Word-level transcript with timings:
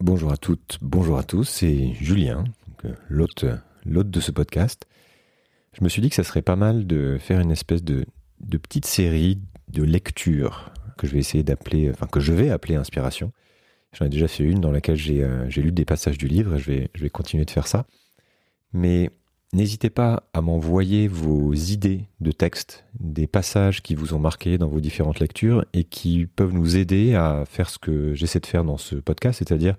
Bonjour 0.00 0.30
à 0.30 0.36
toutes, 0.36 0.78
bonjour 0.82 1.16
à 1.16 1.22
tous, 1.22 1.44
c'est 1.44 1.94
Julien, 1.94 2.44
euh, 2.84 2.92
l'hôte, 3.08 3.46
de 3.86 4.20
ce 4.20 4.30
podcast. 4.30 4.84
Je 5.72 5.82
me 5.82 5.88
suis 5.88 6.02
dit 6.02 6.10
que 6.10 6.14
ça 6.14 6.22
serait 6.22 6.42
pas 6.42 6.54
mal 6.54 6.86
de 6.86 7.16
faire 7.18 7.40
une 7.40 7.50
espèce 7.50 7.82
de, 7.82 8.04
petite 8.62 8.84
série 8.84 9.38
de 9.68 9.82
lectures 9.82 10.70
que 10.98 11.06
je 11.06 11.14
vais 11.14 11.18
essayer 11.20 11.42
d'appeler, 11.42 11.90
enfin 11.90 12.06
que 12.06 12.20
je 12.20 12.34
vais 12.34 12.50
appeler 12.50 12.74
inspiration. 12.74 13.32
J'en 13.94 14.04
ai 14.04 14.10
déjà 14.10 14.28
fait 14.28 14.44
une 14.44 14.60
dans 14.60 14.70
laquelle 14.70 14.96
j'ai, 14.96 15.24
euh, 15.24 15.48
j'ai 15.48 15.62
lu 15.62 15.72
des 15.72 15.86
passages 15.86 16.18
du 16.18 16.28
livre 16.28 16.56
et 16.56 16.58
je 16.58 16.70
vais, 16.70 16.90
je 16.94 17.02
vais 17.02 17.10
continuer 17.10 17.46
de 17.46 17.50
faire 17.50 17.66
ça. 17.66 17.86
Mais 18.74 19.10
N'hésitez 19.52 19.90
pas 19.90 20.24
à 20.34 20.40
m'envoyer 20.40 21.08
vos 21.08 21.54
idées 21.54 22.08
de 22.20 22.32
texte, 22.32 22.84
des 22.98 23.26
passages 23.26 23.82
qui 23.82 23.94
vous 23.94 24.12
ont 24.12 24.18
marqué 24.18 24.58
dans 24.58 24.66
vos 24.66 24.80
différentes 24.80 25.20
lectures 25.20 25.64
et 25.72 25.84
qui 25.84 26.26
peuvent 26.26 26.52
nous 26.52 26.76
aider 26.76 27.14
à 27.14 27.44
faire 27.46 27.70
ce 27.70 27.78
que 27.78 28.12
j'essaie 28.14 28.40
de 28.40 28.46
faire 28.46 28.64
dans 28.64 28.76
ce 28.76 28.96
podcast, 28.96 29.38
c'est-à-dire 29.38 29.76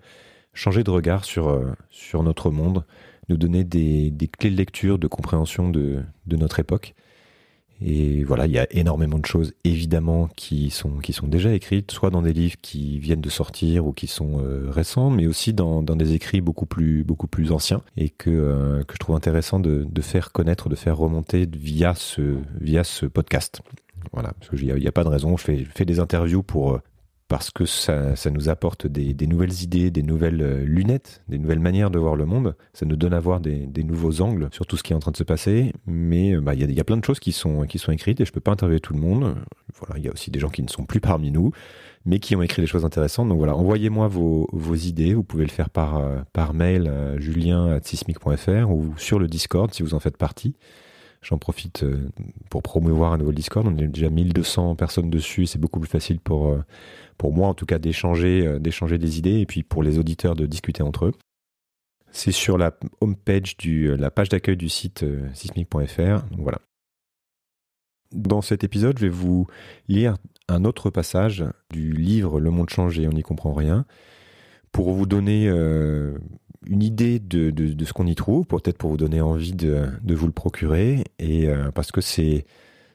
changer 0.54 0.84
de 0.84 0.90
regard 0.90 1.26
sur, 1.26 1.50
euh, 1.50 1.74
notre 2.14 2.50
monde, 2.50 2.86
nous 3.30 3.38
donner 3.38 3.64
des, 3.64 4.12
clés 4.40 4.50
de 4.50 4.56
lecture, 4.56 4.98
de 4.98 5.08
compréhension 5.08 5.70
de 5.70 6.06
notre 6.26 6.60
époque. 6.60 6.96
Et 7.82 8.24
voilà, 8.24 8.48
il 8.48 8.52
y 8.52 8.60
a 8.60 8.68
énormément 8.72 9.20
de 9.20 9.26
choses 9.26 9.54
évidemment 9.64 10.30
qui 10.36 10.72
sont 10.72 10.98
qui 10.98 11.14
sont 11.14 11.28
déjà 11.28 11.54
écrites, 11.54 11.92
soit 11.92 12.10
dans 12.10 12.24
des 12.24 12.34
livres 12.34 12.56
qui 12.62 12.98
viennent 12.98 13.22
de 13.22 13.30
sortir 13.30 13.86
ou 13.86 13.94
qui 13.94 14.08
sont 14.08 14.42
euh, 14.42 14.70
récents, 14.70 15.10
mais 15.12 15.28
aussi 15.28 15.54
dans, 15.54 15.84
dans 15.84 15.96
des 15.96 16.14
écrits 16.14 16.42
beaucoup 16.42 16.66
plus 16.66 17.04
beaucoup 17.04 17.28
plus 17.28 17.52
anciens 17.52 17.84
et 17.96 18.10
que 18.10 18.32
euh, 18.32 18.84
que 18.84 18.96
je 18.96 19.00
trouve 19.00 19.16
intéressant 19.16 19.60
de, 19.60 19.86
de 19.88 20.02
faire 20.02 20.32
connaître, 20.32 20.70
de 20.70 20.76
faire 20.76 20.98
remonter 20.98 21.48
via 21.52 21.94
ce 21.94 22.38
via 22.60 22.84
ce 22.84 23.06
podcast. 23.06 23.62
Voilà, 24.14 24.34
parce 24.40 24.50
qu'il 24.50 24.74
n'y 24.74 24.86
a, 24.86 24.90
a, 24.90 24.92
pas 24.92 25.04
de 25.04 25.10
raison. 25.10 25.38
Je 25.38 25.44
fais, 25.44 25.58
je 25.60 25.70
fais 25.70 25.86
des 25.86 26.00
interviews 26.00 26.42
pour 26.42 26.74
euh, 26.74 26.82
parce 27.28 27.52
que 27.52 27.66
ça, 27.66 28.16
ça 28.16 28.30
nous 28.30 28.48
apporte 28.50 28.88
des, 28.88 29.14
des, 29.14 29.28
nouvelles 29.28 29.62
idées, 29.62 29.92
des 29.92 30.04
nouvelles 30.04 30.42
euh, 30.42 30.64
lunettes, 30.64 31.24
des 31.28 31.38
nouvelles 31.38 31.60
manières 31.60 31.92
de 31.92 32.00
voir 32.00 32.16
le 32.16 32.26
monde. 32.26 32.56
Ça 32.74 32.86
nous 32.86 32.96
donne 32.96 33.14
à 33.14 33.20
voir 33.20 33.42
des, 33.42 33.66
des 33.66 33.84
nouveaux 33.84 34.22
angles 34.22 34.48
sur 34.52 34.66
tout 34.66 34.78
ce 34.78 34.84
qui 34.84 34.94
est 34.94 34.96
en 34.96 35.00
train 35.00 35.12
de 35.12 35.18
se 35.18 35.24
passer. 35.24 35.74
Mais 35.86 36.36
euh, 36.36 36.42
bah, 36.42 36.54
il 36.54 36.60
bah, 36.60 36.66
y, 36.68 36.72
a, 36.72 36.78
y 36.78 36.80
a 36.80 36.84
plein 36.86 36.98
de 36.98 37.04
choses 37.04 37.20
qui 37.20 37.34
sont, 37.34 37.64
qui 37.64 37.80
sont 37.80 37.92
écrites 37.92 38.22
et 38.22 38.26
je 38.26 38.32
peux 38.32 38.40
pas 38.40 38.52
interviewer 38.52 38.80
tout 38.80 38.94
le 38.94 39.00
monde. 39.00 39.36
Voilà, 39.80 39.98
il 39.98 40.06
y 40.06 40.08
a 40.08 40.12
aussi 40.12 40.32
des 40.32 40.40
gens 40.40 40.50
qui 40.50 40.64
ne 40.64 40.70
sont 40.70 40.86
plus 40.86 41.02
parmi 41.02 41.32
nous, 41.32 41.52
mais 42.06 42.20
qui 42.20 42.36
ont 42.36 42.42
écrit 42.42 42.62
des 42.62 42.68
choses 42.68 42.86
intéressantes. 42.86 43.28
Donc 43.28 43.38
voilà, 43.38 43.56
envoyez-moi 43.56 44.08
vos, 44.08 44.48
vos 44.54 44.76
idées. 44.76 45.14
Vous 45.14 45.24
pouvez 45.24 45.44
le 45.44 45.52
faire 45.52 45.70
par, 45.70 45.98
euh, 45.98 46.20
par 46.32 46.54
mail 46.54 46.88
à 46.88 47.20
julien.sismic.fr 47.20 48.72
ou 48.72 48.94
sur 48.98 49.20
le 49.20 49.28
Discord 49.28 49.74
si 49.74 49.84
vous 49.84 49.94
en 49.94 50.00
faites 50.00 50.18
partie. 50.18 50.56
J'en 51.22 51.38
profite 51.38 51.84
pour 52.50 52.62
promouvoir 52.62 53.12
un 53.12 53.18
nouveau 53.18 53.32
Discord. 53.32 53.68
On 53.68 53.78
est 53.78 53.88
déjà 53.88 54.10
1200 54.10 54.76
personnes 54.76 55.10
dessus. 55.10 55.46
C'est 55.46 55.60
beaucoup 55.60 55.80
plus 55.80 55.90
facile 55.90 56.20
pour 56.20 56.56
pour 57.18 57.34
moi 57.34 57.48
en 57.48 57.54
tout 57.54 57.66
cas 57.66 57.80
d'échanger 57.80 58.46
euh, 58.46 58.60
d'échanger 58.60 58.98
des 58.98 59.18
idées 59.18 59.40
et 59.40 59.46
puis 59.46 59.64
pour 59.64 59.84
les 59.84 60.00
auditeurs 60.00 60.36
de 60.36 60.46
discuter 60.46 60.84
entre 60.84 61.06
eux. 61.06 61.14
C'est 62.12 62.32
sur 62.32 62.58
la 62.58 62.78
homepage 63.02 63.58
du 63.58 63.90
euh, 63.90 63.98
la 63.98 64.12
page 64.12 64.30
d'accueil 64.30 64.58
du 64.58 64.70
site 64.70 65.04
euh, 65.04 65.28
sismic.fr. 65.34 66.26
Voilà. 66.38 66.60
Dans 68.14 68.42
cet 68.42 68.64
épisode, 68.64 68.98
je 68.98 69.06
vais 69.06 69.12
vous 69.12 69.48
lire 69.90 70.16
un 70.48 70.64
autre 70.64 70.90
passage 70.90 71.44
du 71.72 71.92
livre 71.92 72.40
Le 72.40 72.50
monde 72.50 72.70
changé, 72.70 73.06
on 73.06 73.12
n'y 73.12 73.22
comprend 73.22 73.54
rien, 73.54 73.86
pour 74.72 74.94
vous 74.94 75.06
donner 75.06 75.50
euh, 75.50 76.18
une 76.70 76.84
idée 76.84 77.20
de, 77.20 77.54
ce 77.86 77.94
qu'on 77.94 78.08
y 78.08 78.16
trouve, 78.16 78.46
peut-être 78.46 78.78
pour 78.78 78.92
vous 78.92 78.98
donner 78.98 79.22
envie 79.22 79.54
de, 79.54 79.90
vous 80.08 80.26
le 80.26 80.32
procurer, 80.32 81.04
et 81.20 81.48
euh, 81.48 81.72
parce 81.72 81.92
que 81.92 82.02
c'est, 82.02 82.46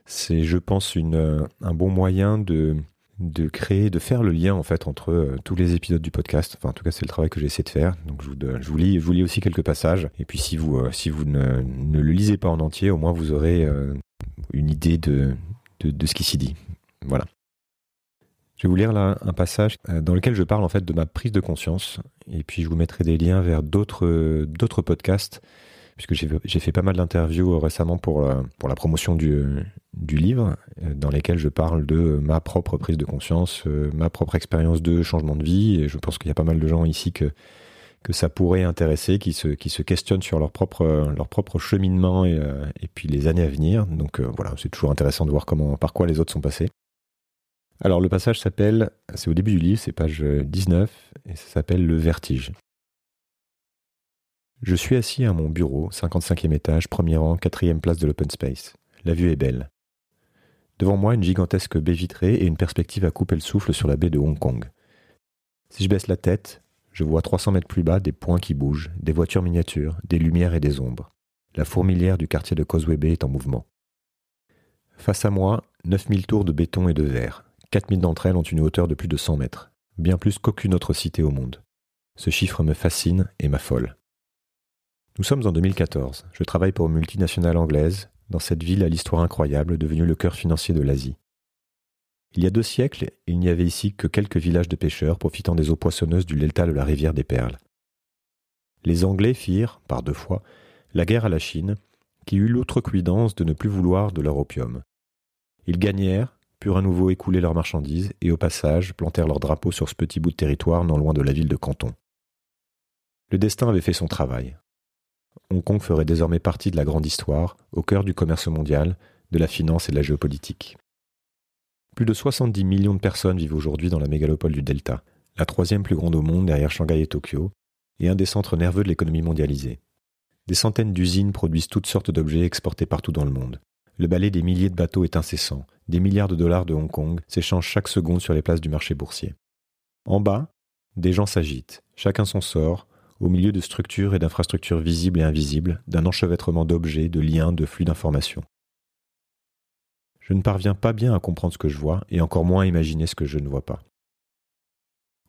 je 0.07 0.59
pense, 0.59 0.95
une, 0.95 1.47
un 1.61 1.75
bon 1.75 1.89
moyen 1.89 2.39
de, 2.39 2.77
de 3.23 3.49
créer, 3.49 3.91
de 3.91 3.99
faire 3.99 4.23
le 4.23 4.33
lien 4.33 4.55
en 4.55 4.63
fait 4.63 4.87
entre 4.89 5.13
euh, 5.13 5.37
tous 5.45 5.55
les 5.55 5.75
épisodes 5.75 6.03
du 6.03 6.11
podcast. 6.11 6.57
Enfin, 6.59 6.71
en 6.71 6.73
tout 6.73 6.85
cas, 6.85 6.91
c'est 6.91 7.05
le 7.05 7.09
travail 7.09 7.31
que 7.31 7.41
j'essaie 7.41 7.63
de 7.63 7.69
faire. 7.69 7.95
Donc, 8.07 8.23
je 8.23 8.29
vous, 8.29 8.37
je 8.61 8.69
vous, 9.01 9.13
lis, 9.13 9.23
aussi 9.23 9.41
quelques 9.41 9.63
passages. 9.63 10.09
Et 10.19 10.25
puis, 10.25 10.39
si 10.39 10.57
vous, 10.57 10.79
euh, 10.79 10.91
si 10.93 11.11
vous 11.11 11.25
ne, 11.25 11.63
ne, 11.63 12.01
le 12.01 12.13
lisez 12.13 12.37
pas 12.37 12.49
en 12.49 12.61
entier, 12.61 12.91
au 12.91 12.97
moins 12.97 13.13
vous 13.13 13.33
aurez 13.33 13.65
euh, 13.65 13.95
une 14.53 14.71
idée 14.71 14.99
de, 14.99 15.35
de, 15.81 15.91
de 15.91 16.07
ce 16.07 16.15
qui 16.15 16.25
s'y 16.25 16.39
dit. 16.39 16.55
Voilà. 17.07 17.25
Je 18.63 18.69
vais 18.69 18.71
vous 18.71 18.77
lire 18.77 18.93
là 18.93 19.19
un 19.23 19.33
passage 19.33 19.75
dans 19.89 20.15
lequel 20.15 20.37
je 20.37 20.45
parle 20.45 20.63
en 20.63 20.69
fait 20.69 20.85
de 20.85 20.93
ma 20.93 21.05
prise 21.05 21.33
de 21.33 21.41
conscience. 21.41 21.99
Et 22.31 22.45
puis, 22.45 22.63
je 22.63 22.69
vous 22.69 22.77
mettrai 22.77 23.03
des 23.03 23.19
liens 23.19 23.41
vers 23.41 23.61
d'autres, 23.61 24.45
d'autres 24.47 24.83
podcasts 24.83 25.43
puisque 25.97 26.15
j'ai 26.45 26.61
fait 26.61 26.71
pas 26.73 26.83
mal 26.83 26.97
d'interviews 26.97 27.59
récemment 27.59 27.99
pour 27.99 28.23
la, 28.23 28.43
pour 28.59 28.69
la 28.69 28.77
promotion 28.77 29.17
du, 29.17 29.45
du 29.95 30.17
livre, 30.17 30.57
euh, 30.83 30.95
dans 30.95 31.11
lesquels 31.11 31.39
je 31.39 31.49
parle 31.49 31.85
de 31.85 32.19
ma 32.23 32.41
propre 32.41 32.77
prise 32.77 32.97
de 32.97 33.05
conscience, 33.05 33.65
euh, 33.67 33.91
ma 33.93 34.11
propre 34.11 34.37
expérience 34.37 34.81
de 34.81 35.03
changement 35.03 35.37
de 35.37 35.43
vie, 35.45 35.83
et 35.83 35.89
je 35.89 35.99
pense 35.99 36.19
qu'il 36.19 36.29
y 36.29 36.31
a 36.31 36.35
pas 36.35 36.45
mal 36.45 36.61
de 36.61 36.67
gens 36.69 36.85
ici 36.85 37.13
que 37.13 37.31
que 38.05 38.13
ça 38.13 38.29
pourrait 38.29 38.65
intéresser, 38.65 39.21
qui 39.21 39.33
se, 39.33 39.47
qui 39.47 39.71
se 39.71 39.81
questionnent 39.81 40.23
sur 40.23 40.41
leur 40.41 40.51
propre, 40.51 41.59
cheminement 41.61 42.25
et, 42.25 42.33
euh, 42.33 42.67
et 42.81 42.89
puis 42.89 43.07
les 43.07 43.29
années 43.29 43.45
à 43.45 43.49
venir. 43.49 43.87
Donc 43.87 44.21
voilà, 44.21 44.55
c'est 44.57 44.71
toujours 44.71 44.91
intéressant 44.91 45.25
de 45.25 45.31
voir 45.31 45.47
comment, 45.47 45.77
par 45.77 45.93
quoi 45.93 46.09
les 46.09 46.19
autres 46.19 46.33
sont 46.33 46.41
passés. 46.41 46.69
Alors 47.85 48.01
le 48.01 48.09
passage 48.09 48.39
s'appelle, 48.39 48.91
c'est 49.17 49.29
au 49.29 49.35
début 49.35 49.51
du 49.51 49.59
livre, 49.59 49.81
c'est 49.81 49.91
page 49.91 50.23
19, 50.23 51.15
et 51.29 51.35
ça 51.35 51.49
s'appelle 51.49 51.85
Le 51.85 51.97
vertige. 51.97 52.53
Je 54.63 54.77
suis 54.77 54.95
assis 54.95 55.25
à 55.25 55.33
mon 55.33 55.51
bureau, 55.51 55.91
55e 55.91 56.53
étage, 56.53 56.89
premier 56.89 57.17
rang, 57.17 57.37
quatrième 57.37 57.81
place 57.81 57.99
de 57.99 58.07
l'open 58.07 58.31
space. 58.31 58.77
La 59.05 59.15
vue 59.15 59.33
est 59.33 59.37
belle. 59.37 59.69
Devant 60.79 60.97
moi, 60.97 61.15
une 61.15 61.25
gigantesque 61.25 61.77
baie 61.77 61.93
vitrée 61.93 62.35
et 62.35 62.47
une 62.47 62.57
perspective 62.57 63.05
à 63.05 63.11
couper 63.11 63.35
le 63.35 63.41
souffle 63.41 63.75
sur 63.75 63.89
la 63.89 63.97
baie 63.97 64.11
de 64.11 64.21
Hong 64.21 64.39
Kong. 64.39 64.71
Si 65.69 65.83
je 65.83 65.89
baisse 65.89 66.07
la 66.07 66.17
tête, 66.17 66.63
je 66.93 67.03
vois 67.03 67.21
300 67.21 67.51
mètres 67.51 67.67
plus 67.67 67.83
bas 67.83 67.99
des 67.99 68.13
points 68.13 68.39
qui 68.39 68.55
bougent, 68.55 68.93
des 69.01 69.13
voitures 69.13 69.43
miniatures, 69.43 69.97
des 70.05 70.21
lumières 70.21 70.55
et 70.55 70.61
des 70.61 70.79
ombres. 70.79 71.11
La 71.57 71.65
fourmilière 71.65 72.17
du 72.17 72.29
quartier 72.29 72.55
de 72.55 72.63
Causeway 72.63 72.97
Bay 72.97 73.11
est 73.11 73.25
en 73.25 73.29
mouvement. 73.29 73.67
Face 74.99 75.25
à 75.25 75.31
moi, 75.31 75.65
9000 75.85 76.29
tours 76.29 76.45
de 76.45 76.53
béton 76.53 76.89
et 76.89 76.95
de 76.95 77.03
verre. 77.03 77.45
4000 77.73 78.01
d'entre 78.01 78.27
elles 78.27 78.37
ont 78.37 78.43
une 78.43 78.61
hauteur 78.61 78.87
de 78.87 78.95
plus 78.95 79.09
de 79.09 79.17
100 79.17 79.39
mètres, 79.39 79.73
bien 79.97 80.19
plus 80.19 80.39
qu'aucune 80.39 80.75
autre 80.75 80.93
cité 80.93 81.23
au 81.23 81.31
monde. 81.31 81.65
Ce 82.17 82.29
chiffre 82.29 82.63
me 82.63 82.75
fascine 82.75 83.33
et 83.41 83.49
m'affole. 83.49 83.97
Nous 85.17 85.25
sommes 85.25 85.47
en 85.47 85.53
2014. 85.53 86.27
Je 86.33 86.45
travaille 86.45 86.73
pour 86.73 86.87
une 86.87 86.93
multinationale 86.93 87.57
anglaise, 87.57 88.11
dans 88.29 88.41
cette 88.41 88.63
ville 88.63 88.85
à 88.85 88.91
l'histoire 88.91 89.23
incroyable, 89.23 89.79
devenue 89.79 90.05
le 90.05 90.15
cœur 90.15 90.35
financier 90.35 90.75
de 90.75 90.83
l'Asie. 90.83 91.17
Il 92.35 92.45
y 92.45 92.47
a 92.47 92.51
deux 92.51 92.63
siècles, 92.63 93.11
il 93.27 93.39
n'y 93.39 93.49
avait 93.49 93.65
ici 93.65 93.95
que 93.95 94.07
quelques 94.07 94.37
villages 94.37 94.69
de 94.69 94.77
pêcheurs 94.77 95.19
profitant 95.19 95.55
des 95.55 95.71
eaux 95.71 95.77
poissonneuses 95.77 96.27
du 96.27 96.37
delta 96.37 96.67
de 96.67 96.73
la 96.73 96.85
rivière 96.85 97.15
des 97.15 97.25
Perles. 97.25 97.57
Les 98.85 99.07
Anglais 99.07 99.35
firent, 99.35 99.81
par 99.89 100.03
deux 100.03 100.13
fois, 100.13 100.43
la 100.93 101.07
guerre 101.07 101.25
à 101.25 101.31
la 101.31 101.39
Chine, 101.39 101.77
qui 102.27 102.37
eut 102.37 102.49
l'outrecuidance 102.49 103.35
de 103.35 103.45
ne 103.45 103.55
plus 103.55 103.71
vouloir 103.71 104.13
de 104.13 104.21
leur 104.21 104.37
opium. 104.37 104.83
Ils 105.67 105.79
gagnèrent, 105.79 106.37
purent 106.63 106.77
à 106.77 106.83
nouveau 106.83 107.11
écouler 107.11 107.41
leurs 107.41 107.57
marchandises 107.57 108.13
et 108.21 108.31
au 108.31 108.37
passage 108.37 108.95
plantèrent 108.95 109.27
leur 109.27 109.41
drapeau 109.41 109.73
sur 109.73 109.89
ce 109.89 109.97
petit 109.97 110.21
bout 110.21 110.31
de 110.31 110.37
territoire 110.37 110.85
non 110.85 110.97
loin 110.97 111.13
de 111.13 111.21
la 111.21 111.33
ville 111.33 111.49
de 111.49 111.57
Canton. 111.57 111.91
Le 113.33 113.39
destin 113.39 113.69
avait 113.69 113.81
fait 113.81 113.93
son 113.93 114.07
travail. 114.07 114.57
Hong 115.51 115.65
Kong 115.65 115.83
ferait 115.83 116.05
désormais 116.05 116.39
partie 116.39 116.71
de 116.71 116.77
la 116.77 116.85
grande 116.85 117.05
histoire, 117.05 117.57
au 117.73 117.83
cœur 117.83 118.05
du 118.05 118.15
commerce 118.15 118.47
mondial, 118.47 118.97
de 119.33 119.39
la 119.39 119.49
finance 119.49 119.89
et 119.89 119.91
de 119.91 119.97
la 119.97 120.03
géopolitique. 120.03 120.77
Plus 121.97 122.07
de 122.07 122.15
70 122.15 122.63
millions 122.63 122.95
de 122.95 123.01
personnes 123.01 123.39
vivent 123.39 123.57
aujourd'hui 123.57 123.91
dans 123.91 123.99
la 123.99 124.07
mégalopole 124.07 124.53
du 124.53 124.63
Delta, 124.63 125.03
la 125.37 125.47
troisième 125.47 125.83
plus 125.83 125.97
grande 125.97 126.15
au 126.15 126.23
monde 126.23 126.47
derrière 126.47 126.71
Shanghai 126.71 127.01
et 127.01 127.09
Tokyo, 127.09 127.51
et 127.99 128.09
un 128.09 128.15
des 128.15 128.25
centres 128.25 128.57
nerveux 128.57 128.85
de 128.85 128.89
l'économie 128.89 129.23
mondialisée. 129.23 129.81
Des 130.47 130.55
centaines 130.55 130.93
d'usines 130.93 131.33
produisent 131.33 131.67
toutes 131.67 131.89
sortes 131.89 132.13
d'objets 132.13 132.47
exportés 132.47 132.87
partout 132.87 133.11
dans 133.11 133.25
le 133.25 133.33
monde. 133.33 133.61
Le 133.97 134.07
balai 134.07 134.31
des 134.31 134.43
milliers 134.43 134.71
de 134.71 134.77
bateaux 134.77 135.03
est 135.03 135.17
incessant. 135.17 135.67
Des 135.89 136.01
milliards 136.01 136.29
de 136.29 136.37
dollars 136.37 136.67
de 136.67 136.75
Hong 136.75 136.91
Kong 136.91 137.21
s'échangent 137.29 137.67
chaque 137.67 137.89
seconde 137.89 138.21
sur 138.21 138.35
les 138.35 138.43
places 138.43 138.61
du 138.61 138.69
marché 138.69 138.95
boursier. 138.95 139.35
En 140.07 140.21
bas, 140.21 140.53
des 140.97 141.13
gens 141.13 141.27
s'agitent, 141.27 141.83
chacun 141.97 142.25
son 142.25 142.41
sort, 142.41 142.87
au 143.21 143.29
milieu 143.29 143.53
de 143.53 143.61
structures 143.61 144.15
et 144.15 144.19
d'infrastructures 144.19 144.81
visibles 144.81 145.21
et 145.21 145.25
invisibles, 145.25 145.83
d'un 145.87 146.07
enchevêtrement 146.07 146.65
d'objets, 146.65 147.09
de 147.09 147.21
liens, 147.21 147.53
de 147.53 147.67
flux 147.67 147.85
d'informations. 147.85 148.43
Je 150.21 150.35
ne 150.35 150.43
parviens 150.43 150.75
pas 150.75 150.93
bien 150.93 151.15
à 151.15 151.21
comprendre 151.21 151.53
ce 151.53 151.59
que 151.59 151.69
je 151.69 151.79
vois, 151.79 152.05
et 152.09 152.21
encore 152.21 152.45
moins 152.45 152.65
à 152.65 152.67
imaginer 152.67 153.07
ce 153.07 153.15
que 153.15 153.25
je 153.25 153.39
ne 153.39 153.49
vois 153.49 153.65
pas. 153.65 153.83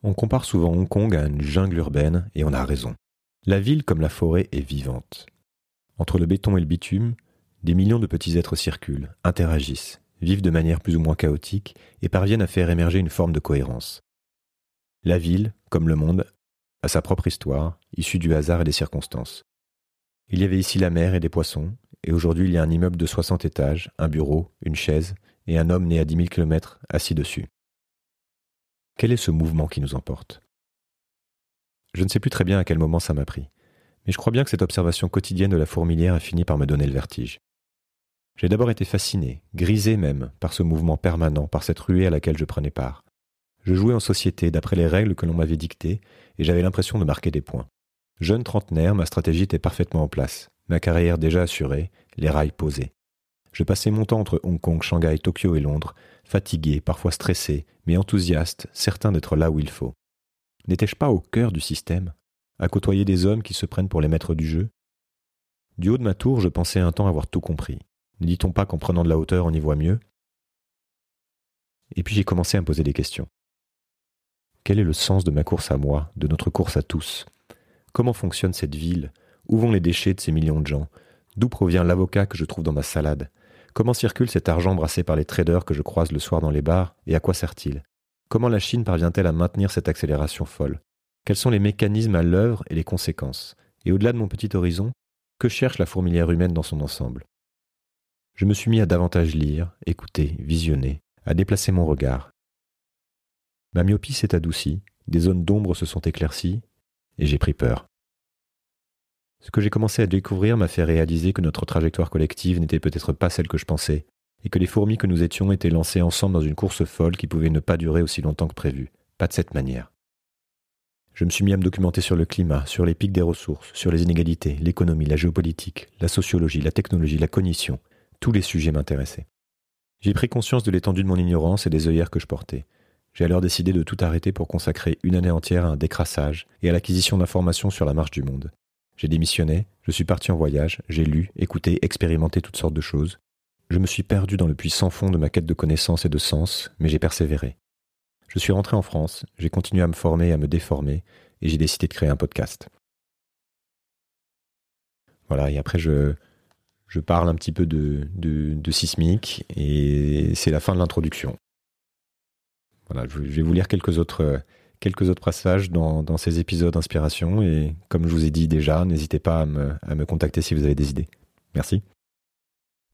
On 0.02 0.14
compare 0.14 0.46
souvent 0.46 0.72
Hong 0.72 0.88
Kong 0.88 1.16
à 1.16 1.28
une 1.28 1.42
jungle 1.42 1.78
urbaine, 1.78 2.30
et 2.36 2.44
on 2.44 2.54
a 2.54 2.66
raison. 2.66 2.96
La 3.46 3.60
ville, 3.60 3.84
comme 3.84 4.02
la 4.02 4.10
forêt, 4.10 4.50
est 4.52 4.62
vivante. 4.62 5.28
Entre 5.98 6.18
le 6.18 6.26
béton 6.26 6.58
et 6.58 6.62
le 6.62 6.66
bitume, 6.66 7.16
des 7.64 7.76
millions 7.76 8.00
de 8.00 8.08
petits 8.08 8.38
êtres 8.38 8.56
circulent, 8.56 9.16
interagissent, 9.24 10.02
vivent 10.24 10.42
de 10.42 10.50
manière 10.50 10.82
plus 10.82 10.96
ou 10.96 11.00
moins 11.00 11.16
chaotique, 11.16 11.76
et 12.02 12.10
parviennent 12.10 12.42
à 12.42 12.48
faire 12.48 12.70
émerger 12.70 13.00
une 13.00 13.10
forme 13.10 13.34
de 13.34 13.40
cohérence. 13.40 14.02
La 15.04 15.18
ville, 15.18 15.54
comme 15.70 15.88
le 15.88 15.96
monde, 15.96 16.26
à 16.82 16.88
sa 16.88 17.02
propre 17.02 17.28
histoire, 17.28 17.80
issue 17.96 18.20
du 18.20 18.34
hasard 18.34 18.62
et 18.62 18.66
des 18.66 18.72
circonstances. 18.72 19.44
Il 20.30 20.40
y 20.40 20.44
avait 20.44 20.60
ici 20.60 20.80
la 20.80 20.90
mer 20.90 21.16
et 21.16 21.20
des 21.20 21.30
poissons, 21.30 21.76
et 22.04 22.12
aujourd'hui 22.12 22.48
il 22.48 22.54
y 22.54 22.58
a 22.58 22.64
un 22.64 22.70
immeuble 22.70 22.98
de 22.98 23.06
60 23.06 23.46
étages, 23.46 23.92
un 23.98 24.08
bureau, 24.08 24.52
une 24.62 24.76
chaise, 24.76 25.16
et 25.48 25.58
un 25.58 25.70
homme 25.70 25.88
né 25.88 26.00
à 26.00 26.06
10 26.06 26.16
000 26.16 26.28
kilomètres 26.28 26.80
assis 26.90 27.16
dessus. 27.16 27.48
Quel 28.98 29.12
est 29.12 29.18
ce 29.18 29.32
mouvement 29.32 29.68
qui 29.68 29.82
nous 29.82 29.96
emporte? 29.96 30.42
Je 31.94 32.04
ne 32.04 32.10
sais 32.10 32.20
plus 32.20 32.30
très 32.30 32.44
bien 32.44 32.60
à 32.60 32.64
quel 32.64 32.80
moment 32.80 33.00
ça 33.00 33.14
m'a 33.14 33.26
pris, 33.26 33.50
mais 34.06 34.14
je 34.14 34.18
crois 34.18 34.32
bien 34.32 34.44
que 34.44 34.50
cette 34.50 34.62
observation 34.62 35.10
quotidienne 35.10 35.52
de 35.52 35.58
la 35.58 35.66
fourmilière 35.66 36.14
a 36.14 36.20
fini 36.20 36.46
par 36.46 36.58
me 36.58 36.66
donner 36.66 36.88
le 36.88 36.94
vertige. 36.94 37.40
J'ai 38.36 38.50
d'abord 38.50 38.72
été 38.72 38.86
fasciné, 38.86 39.44
grisé 39.54 39.96
même, 39.96 40.32
par 40.40 40.54
ce 40.54 40.64
mouvement 40.64 40.98
permanent, 40.98 41.48
par 41.48 41.64
cette 41.64 41.80
ruée 41.80 42.08
à 42.08 42.10
laquelle 42.10 42.38
je 42.38 42.46
prenais 42.46 42.72
part. 42.72 43.04
Je 43.64 43.76
jouais 43.76 43.94
en 43.94 44.00
société 44.00 44.52
d'après 44.52 44.76
les 44.76 44.88
règles 44.88 45.16
que 45.16 45.26
l'on 45.26 45.34
m'avait 45.34 45.58
dictées, 45.58 46.02
et 46.38 46.44
j'avais 46.44 46.62
l'impression 46.62 47.00
de 47.00 47.06
marquer 47.06 47.32
des 47.32 47.42
points. 47.42 47.68
Jeune 48.20 48.44
trentenaire, 48.44 48.96
ma 48.96 49.06
stratégie 49.06 49.44
était 49.44 49.60
parfaitement 49.60 50.04
en 50.04 50.08
place, 50.08 50.50
ma 50.68 50.80
carrière 50.80 51.18
déjà 51.18 51.44
assurée, 51.44 51.92
les 52.18 52.30
rails 52.30 52.52
posés. 52.52 52.94
Je 53.52 53.64
passais 53.64 53.92
mon 53.92 54.06
temps 54.06 54.20
entre 54.20 54.40
Hong 54.44 54.60
Kong, 54.60 54.82
Shanghai, 54.82 55.20
Tokyo 55.20 55.56
et 55.56 55.60
Londres, 55.60 55.94
fatigué, 56.24 56.82
parfois 56.82 57.12
stressé, 57.12 57.66
mais 57.86 57.98
enthousiaste, 57.98 58.68
certain 58.74 59.12
d'être 59.12 59.36
là 59.36 59.52
où 59.52 59.60
il 59.60 59.70
faut. 59.70 59.94
N'étais-je 60.68 60.96
pas 60.96 61.10
au 61.10 61.20
cœur 61.20 61.52
du 61.52 61.60
système, 61.60 62.14
à 62.60 62.68
côtoyer 62.68 63.06
des 63.06 63.26
hommes 63.26 63.44
qui 63.44 63.54
se 63.54 63.66
prennent 63.66 63.90
pour 63.90 64.02
les 64.02 64.08
maîtres 64.08 64.34
du 64.34 64.48
jeu? 64.48 64.70
Du 65.78 65.90
haut 65.90 65.98
de 65.98 66.04
ma 66.04 66.14
tour, 66.14 66.40
je 66.40 66.50
pensais 66.50 66.80
un 66.80 66.92
temps 66.92 67.08
avoir 67.08 67.28
tout 67.28 67.42
compris. 67.42 67.80
Ne 68.20 68.28
dit-on 68.28 68.52
pas 68.52 68.66
qu'en 68.66 68.78
prenant 68.78 69.04
de 69.04 69.10
la 69.10 69.18
hauteur, 69.18 69.46
on 69.46 69.54
y 69.54 69.60
voit 69.60 69.76
mieux? 69.76 70.00
Et 71.96 72.04
puis 72.04 72.16
j'ai 72.16 72.24
commencé 72.24 72.58
à 72.58 72.62
me 72.62 72.66
poser 72.66 72.84
des 72.84 72.94
questions. 72.94 73.28
Quel 74.64 74.80
est 74.80 74.84
le 74.84 74.94
sens 74.94 75.24
de 75.24 75.32
ma 75.32 75.44
course 75.44 75.72
à 75.72 75.78
moi, 75.78 76.12
de 76.16 76.28
notre 76.28 76.50
course 76.50 76.78
à 76.78 76.84
tous? 76.84 77.26
Comment 77.92 78.14
fonctionne 78.14 78.54
cette 78.54 78.76
ville? 78.76 79.12
Où 79.48 79.58
vont 79.58 79.72
les 79.72 79.82
déchets 79.82 80.14
de 80.14 80.22
ces 80.22 80.32
millions 80.32 80.62
de 80.62 80.68
gens? 80.68 80.88
D'où 81.36 81.50
provient 81.50 81.84
l'avocat 81.84 82.26
que 82.26 82.38
je 82.38 82.46
trouve 82.46 82.64
dans 82.64 82.72
ma 82.72 82.84
salade? 82.84 83.30
Comment 83.74 83.94
circule 83.94 84.30
cet 84.30 84.50
argent 84.50 84.76
brassé 84.76 85.04
par 85.04 85.16
les 85.16 85.26
traders 85.26 85.66
que 85.66 85.74
je 85.74 85.82
croise 85.82 86.12
le 86.12 86.20
soir 86.20 86.42
dans 86.42 86.52
les 86.52 86.62
bars? 86.62 86.96
Et 87.08 87.16
à 87.16 87.20
quoi 87.20 87.34
sert-il? 87.34 87.84
Comment 88.30 88.50
la 88.50 88.60
Chine 88.60 88.84
parvient-elle 88.84 89.28
à 89.28 89.32
maintenir 89.32 89.70
cette 89.70 89.90
accélération 89.90 90.46
folle? 90.46 90.80
Quels 91.26 91.36
sont 91.36 91.50
les 91.50 91.60
mécanismes 91.60 92.16
à 92.16 92.24
l'œuvre 92.24 92.64
et 92.70 92.76
les 92.76 92.84
conséquences? 92.84 93.56
Et 93.86 93.92
au-delà 93.92 94.14
de 94.14 94.18
mon 94.18 94.28
petit 94.28 94.56
horizon, 94.56 94.92
que 95.40 95.50
cherche 95.50 95.78
la 95.78 95.86
fourmilière 95.86 96.32
humaine 96.32 96.54
dans 96.54 96.64
son 96.64 96.82
ensemble? 96.82 97.26
Je 98.36 98.46
me 98.46 98.54
suis 98.54 98.72
mis 98.72 98.82
à 98.82 98.88
davantage 98.88 99.36
lire, 99.36 99.72
écouter, 99.86 100.36
visionner, 100.40 101.02
à 101.26 101.36
déplacer 101.36 101.72
mon 101.72 101.86
regard. 101.86 102.32
Ma 103.74 103.84
myopie 103.84 104.14
s'est 104.14 104.34
adoucie, 104.34 104.82
des 105.08 105.20
zones 105.20 105.46
d'ombre 105.46 105.76
se 105.76 105.86
sont 105.86 106.00
éclaircies, 106.00 106.62
et 107.20 107.28
j'ai 107.28 107.38
pris 107.38 107.54
peur. 107.54 107.86
Ce 109.40 109.52
que 109.52 109.62
j'ai 109.62 109.70
commencé 109.70 110.02
à 110.02 110.08
découvrir 110.08 110.58
m'a 110.58 110.68
fait 110.68 110.84
réaliser 110.84 111.34
que 111.34 111.42
notre 111.42 111.66
trajectoire 111.66 112.10
collective 112.10 112.60
n'était 112.60 112.80
peut-être 112.80 113.14
pas 113.14 113.30
celle 113.30 113.48
que 113.48 113.58
je 113.58 113.66
pensais, 113.66 114.06
et 114.44 114.50
que 114.50 114.58
les 114.58 114.66
fourmis 114.66 114.98
que 114.98 115.08
nous 115.08 115.22
étions 115.22 115.52
étaient 115.52 115.70
lancées 115.70 116.02
ensemble 116.02 116.34
dans 116.34 116.42
une 116.42 116.56
course 116.56 116.86
folle 116.86 117.18
qui 117.18 117.28
pouvait 117.28 117.50
ne 117.50 117.60
pas 117.60 117.78
durer 117.78 118.02
aussi 118.02 118.22
longtemps 118.22 118.48
que 118.48 118.56
prévu. 118.56 118.92
Pas 119.18 119.28
de 119.28 119.34
cette 119.34 119.54
manière. 119.54 119.92
Je 121.14 121.26
me 121.26 121.30
suis 121.30 121.46
mis 121.46 121.54
à 121.54 121.58
me 121.58 121.64
documenter 121.64 122.02
sur 122.02 122.16
le 122.16 122.26
climat, 122.26 122.66
sur 122.66 122.86
les 122.86 122.96
pics 122.96 123.12
des 123.12 123.22
ressources, 123.22 123.70
sur 123.74 123.92
les 123.92 124.02
inégalités, 124.02 124.56
l'économie, 124.56 125.06
la 125.06 125.18
géopolitique, 125.18 125.90
la 126.02 126.08
sociologie, 126.08 126.62
la 126.62 126.72
technologie, 126.72 127.20
la 127.20 127.28
cognition. 127.28 127.80
Tous 128.20 128.32
les 128.32 128.42
sujets 128.42 128.72
m'intéressaient. 128.72 129.28
J'ai 130.02 130.14
pris 130.14 130.28
conscience 130.28 130.64
de 130.64 130.72
l'étendue 130.72 131.04
de 131.04 131.08
mon 131.08 131.16
ignorance 131.16 131.66
et 131.66 131.70
des 131.70 131.88
œillères 131.88 132.10
que 132.10 132.20
je 132.20 132.26
portais. 132.26 132.66
J'ai 133.14 133.26
alors 133.26 133.42
décidé 133.42 133.74
de 133.74 133.84
tout 133.84 133.98
arrêter 134.02 134.32
pour 134.32 134.48
consacrer 134.48 134.98
une 135.04 135.16
année 135.16 135.32
entière 135.32 135.66
à 135.66 135.70
un 135.70 135.78
décrassage 135.78 136.48
et 136.62 136.70
à 136.70 136.74
l'acquisition 136.74 137.18
d'informations 137.18 137.70
sur 137.70 137.86
la 137.86 137.94
marche 137.94 138.12
du 138.12 138.24
monde. 138.24 138.52
J'ai 138.98 139.08
démissionné, 139.08 139.68
je 139.84 139.92
suis 139.92 140.04
parti 140.04 140.32
en 140.32 140.36
voyage, 140.36 140.82
j'ai 140.90 141.06
lu, 141.06 141.32
écouté, 141.36 141.80
expérimenté 141.84 142.42
toutes 142.42 142.58
sortes 142.58 142.74
de 142.74 142.82
choses. 142.82 143.20
Je 143.70 143.80
me 143.80 143.88
suis 143.88 144.04
perdu 144.04 144.36
dans 144.36 144.48
le 144.48 144.56
puits 144.56 144.70
sans 144.70 144.90
fond 144.90 145.10
de 145.10 145.18
ma 145.18 145.30
quête 145.30 145.46
de 145.46 145.54
connaissances 145.54 146.06
et 146.06 146.10
de 146.10 146.18
sens, 146.18 146.72
mais 146.80 146.90
j'ai 146.90 147.00
persévéré. 147.00 147.58
Je 148.28 148.40
suis 148.40 148.52
rentré 148.52 148.76
en 148.76 148.82
France, 148.82 149.26
j'ai 149.38 149.50
continué 149.50 149.84
à 149.84 149.88
me 149.88 149.94
former 149.94 150.30
et 150.30 150.34
à 150.34 150.38
me 150.38 150.48
déformer, 150.48 151.04
et 151.42 151.50
j'ai 151.50 151.58
décidé 151.58 151.88
de 151.88 151.94
créer 151.94 152.10
un 152.10 152.16
podcast. 152.16 152.68
Voilà, 155.28 155.50
et 155.50 155.58
après 155.58 155.80
je, 155.80 156.16
je 156.94 157.00
parle 157.00 157.28
un 157.28 157.34
petit 157.34 157.52
peu 157.52 157.66
de, 157.66 158.08
de, 158.14 158.72
sismique, 158.72 159.46
et 159.56 160.36
c'est 160.36 160.52
la 160.52 160.60
fin 160.60 160.76
de 160.76 160.78
l'introduction. 160.78 161.36
Voilà, 162.88 163.08
je 163.10 163.18
vais 163.18 163.42
vous 163.42 163.54
lire 163.54 163.68
quelques 163.68 163.98
autres 163.98 164.42
quelques 164.80 165.10
autres 165.10 165.24
passages 165.24 165.72
dans, 165.72 166.18
ces 166.18 166.40
épisodes 166.40 166.72
d'inspiration. 166.74 167.42
Et 167.42 167.76
comme 167.90 168.08
je 168.08 168.14
vous 168.14 168.26
ai 168.26 168.30
dit 168.30 168.48
déjà, 168.48 168.86
n'hésitez 168.86 169.18
pas 169.18 169.42
à 169.42 169.96
me 169.96 170.06
contacter 170.06 170.44
si 170.44 170.54
vous 170.54 170.66
avez 170.66 170.76
des 170.76 170.92
idées. 170.92 171.08
Merci. 171.56 171.82